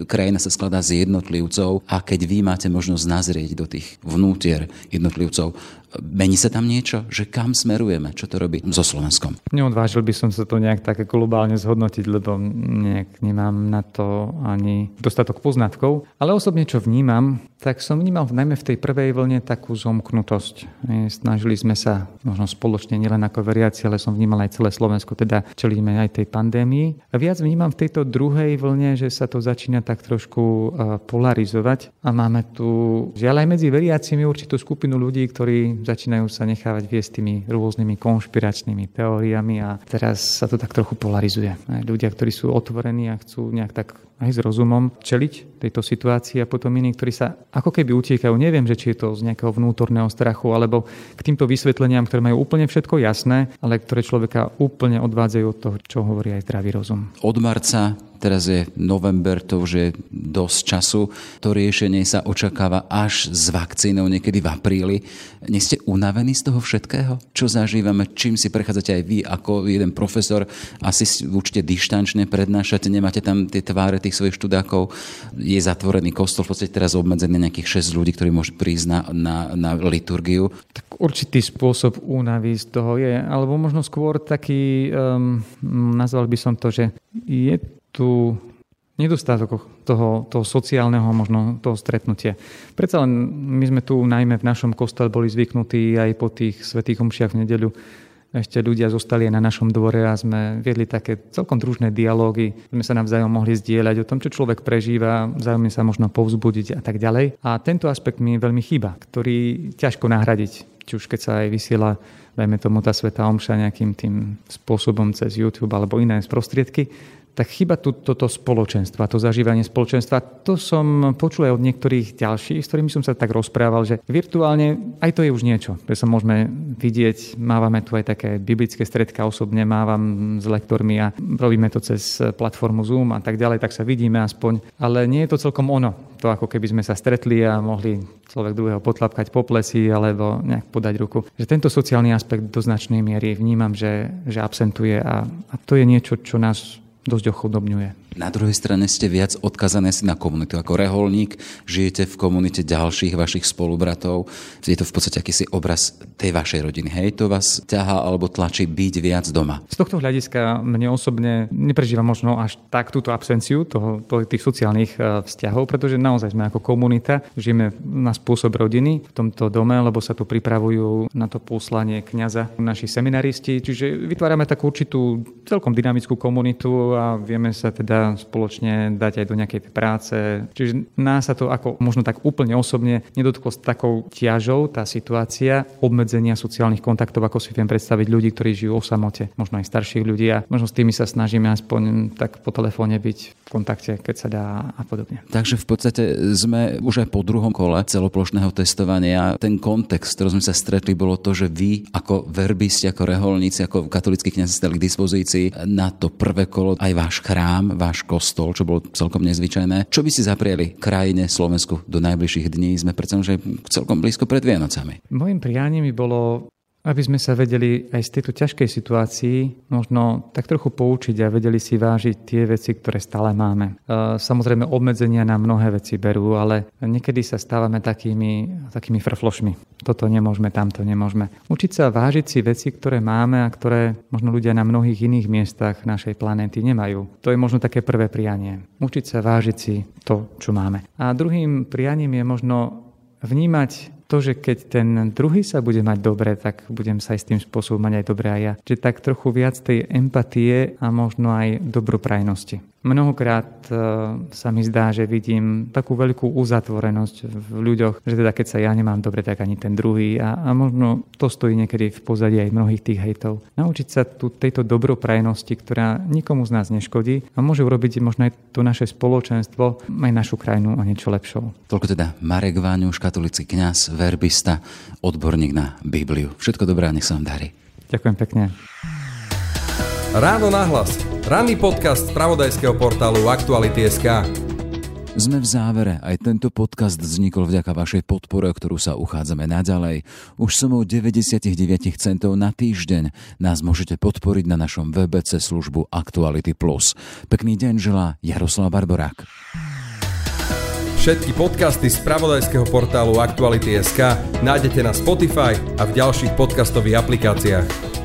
[0.05, 5.57] krajina sa skladá z jednotlivcov a keď vy máte možnosť nazrieť do tých vnútier jednotlivcov,
[5.99, 7.03] Mení sa tam niečo?
[7.11, 8.15] Že kam smerujeme?
[8.15, 9.41] Čo to robí so Slovenskom?
[9.51, 14.95] Neodvážil by som sa to nejak tak globálne zhodnotiť, lebo nejak nemám na to ani
[15.03, 16.07] dostatok poznatkov.
[16.23, 20.65] Ale osobne, čo vnímam, tak som vnímal najmä v tej prvej vlne takú zomknutosť.
[21.13, 25.45] Snažili sme sa možno spoločne, nielen ako veriaci, ale som vnímal aj celé Slovensko, teda
[25.59, 27.13] čelíme aj tej pandémii.
[27.13, 30.73] A viac vnímam v tejto druhej vlne, že sa to začína tak trošku
[31.05, 32.69] polarizovať a máme tu
[33.13, 38.93] žiaľ aj medzi veriacimi určitú skupinu ľudí, ktorí začínajú sa nechávať viesť tými rôznymi konšpiračnými
[38.93, 41.57] teóriami a teraz sa to tak trochu polarizuje.
[41.69, 43.89] Ľudia, ktorí sú otvorení a chcú nejak tak
[44.21, 48.37] aj s rozumom čeliť tejto situácii a potom iní, ktorí sa ako keby utiekajú.
[48.37, 50.85] Neviem, že či je to z nejakého vnútorného strachu alebo
[51.17, 55.77] k týmto vysvetleniam, ktoré majú úplne všetko jasné, ale ktoré človeka úplne odvádzajú od toho,
[55.81, 57.09] čo hovorí aj zdravý rozum.
[57.25, 61.09] Od marca Teraz je november, to už je dosť času.
[61.41, 64.97] To riešenie sa očakáva až s vakcínou niekedy v apríli.
[65.49, 67.17] Nie ste unavení z toho všetkého?
[67.33, 68.13] Čo zažívame?
[68.13, 70.45] Čím si prechádzate aj vy ako jeden profesor?
[70.85, 74.91] Asi určite dištančne prednášate, nemáte tam tie tváre tých svojich študákov.
[75.37, 79.37] Je zatvorený kostol, v podstate teraz obmedzený nejakých 6 ľudí, ktorí môžu prísť na, na,
[79.55, 80.51] na liturgiu.
[80.75, 85.43] Tak určitý spôsob únavy z toho je, alebo možno skôr taký, um,
[85.97, 86.93] nazval by som to, že
[87.27, 87.57] je
[87.91, 88.39] tu
[89.01, 92.37] nedostatok toho, toho sociálneho možno toho stretnutia.
[92.77, 93.11] Predsa len
[93.59, 97.41] my sme tu najmä v našom kostole boli zvyknutí aj po tých svetých omšiach v
[97.43, 97.69] nedeľu
[98.31, 102.55] ešte ľudia zostali aj na našom dvore a sme viedli také celkom družné dialógy.
[102.71, 106.81] Sme sa navzájom mohli zdieľať o tom, čo človek prežíva, vzájomne sa možno povzbudiť a
[106.81, 107.43] tak ďalej.
[107.43, 110.53] A tento aspekt mi veľmi chýba, ktorý ťažko nahradiť.
[110.87, 111.99] Či už keď sa aj vysiela
[112.41, 114.15] dajme tomu tá Sveta Omša nejakým tým
[114.47, 116.89] spôsobom cez YouTube alebo iné prostriedky,
[117.35, 120.45] tak chyba tu toto spoločenstvo, to zažívanie spoločenstva.
[120.45, 124.99] To som počul aj od niektorých ďalších, s ktorými som sa tak rozprával, že virtuálne
[125.01, 129.25] aj to je už niečo, že sa môžeme vidieť, mávame tu aj také biblické stredka,
[129.25, 133.87] osobne mávam s lektormi a robíme to cez platformu Zoom a tak ďalej, tak sa
[133.87, 136.11] vidíme aspoň, ale nie je to celkom ono.
[136.21, 137.97] To ako keby sme sa stretli a mohli
[138.29, 141.19] človek druhého potlapkať po plesi alebo nejak podať ruku.
[141.41, 145.89] Že tento sociálny aspekt do značnej miery vnímam, že, že absentuje a, a to je
[145.89, 146.77] niečo, čo nás
[147.09, 148.10] dosť ochudobňuje.
[148.19, 153.15] Na druhej strane ste viac odkazané si na komunitu ako reholník, žijete v komunite ďalších
[153.15, 154.27] vašich spolubratov.
[154.67, 156.91] Je to v podstate akýsi obraz tej vašej rodiny.
[156.91, 159.63] Hej, to vás ťahá alebo tlačí byť viac doma.
[159.71, 165.23] Z tohto hľadiska mne osobne neprežíva možno až tak túto absenciu toho, tých sociálnych e,
[165.23, 170.19] vzťahov, pretože naozaj sme ako komunita, žijeme na spôsob rodiny v tomto dome, lebo sa
[170.19, 176.99] tu pripravujú na to poslanie kňaza naši seminaristi, čiže vytvárame takú určitú celkom dynamickú komunitu
[176.99, 180.17] a vieme sa teda spoločne dať aj do nejakej práce.
[180.55, 185.67] Čiže nás sa to ako možno tak úplne osobne nedotklo s takou ťažou tá situácia
[185.81, 190.05] obmedzenia sociálnych kontaktov, ako si viem predstaviť ľudí, ktorí žijú o samote, možno aj starších
[190.05, 194.17] ľudí a možno s tými sa snažíme aspoň tak po telefóne byť v kontakte, keď
[194.17, 195.23] sa dá a podobne.
[195.31, 196.03] Takže v podstate
[196.39, 199.35] sme už aj po druhom kole celoplošného testovania.
[199.37, 203.91] Ten kontext, ktorý sme sa stretli, bolo to, že vy ako verbisti, ako reholníci, ako
[203.91, 208.55] katolickí kniazy stali k dispozícii na to prvé kolo aj váš chrám, váš váš kostol,
[208.55, 209.91] čo bolo celkom nezvyčajné.
[209.91, 212.79] Čo by si zaprieli krajine Slovensku do najbližších dní?
[212.79, 215.03] Sme predsa že celkom blízko pred Vianocami.
[215.11, 216.21] Mojím prianím by bolo
[216.81, 219.39] aby sme sa vedeli aj z tejto ťažkej situácii
[219.69, 223.77] možno tak trochu poučiť a vedeli si vážiť tie veci, ktoré stále máme.
[223.85, 229.85] E, samozrejme, obmedzenia nám mnohé veci berú, ale niekedy sa stávame takými, takými frflošmi.
[229.85, 231.29] Toto nemôžeme, tamto nemôžeme.
[231.53, 235.77] Učiť sa vážiť si veci, ktoré máme a ktoré možno ľudia na mnohých iných miestach
[235.85, 237.21] našej planéty nemajú.
[237.21, 238.65] To je možno také prvé prianie.
[238.81, 240.81] Učiť sa vážiť si to, čo máme.
[240.97, 242.57] A druhým prianím je možno
[243.21, 247.29] vnímať to, že keď ten druhý sa bude mať dobre, tak budem sa aj s
[247.31, 248.53] tým spôsobom mať aj dobre aj ja.
[248.67, 252.59] Čiže tak trochu viac tej empatie a možno aj dobroprajnosti.
[252.81, 253.77] Mnohokrát e,
[254.33, 258.73] sa mi zdá, že vidím takú veľkú uzatvorenosť v ľuďoch, že teda keď sa ja
[258.73, 262.57] nemám dobre, tak ani ten druhý a, a možno to stojí niekedy v pozadí aj
[262.57, 263.45] mnohých tých hejtov.
[263.61, 268.57] Naučiť sa tu tejto dobroprajnosti, ktorá nikomu z nás neškodí a môže urobiť možno aj
[268.57, 271.69] to naše spoločenstvo, aj našu krajinu o niečo lepšou.
[271.69, 274.65] Toľko teda Marek Váňuš, katolický kňaz, verbista,
[275.05, 276.33] odborník na Bibliu.
[276.41, 277.53] Všetko dobré a nech sa vám darí.
[277.93, 278.43] Ďakujem pekne.
[280.11, 280.99] Ráno nahlas.
[281.31, 284.27] Ranný podcast z pravodajského portálu Aktuality.sk.
[285.15, 286.03] Sme v závere.
[286.03, 290.03] Aj tento podcast vznikol vďaka vašej podpore, ktorú sa uchádzame naďalej.
[290.35, 291.55] Už sumou 99
[291.95, 296.59] centov na týždeň nás môžete podporiť na našom webe cez službu Actuality+.
[297.31, 299.31] Pekný deň želá Jaroslav Barborák.
[300.99, 308.00] Všetky podcasty z pravodajského portálu Aktuality.sk nájdete na Spotify a v ďalších podcastových aplikáciách.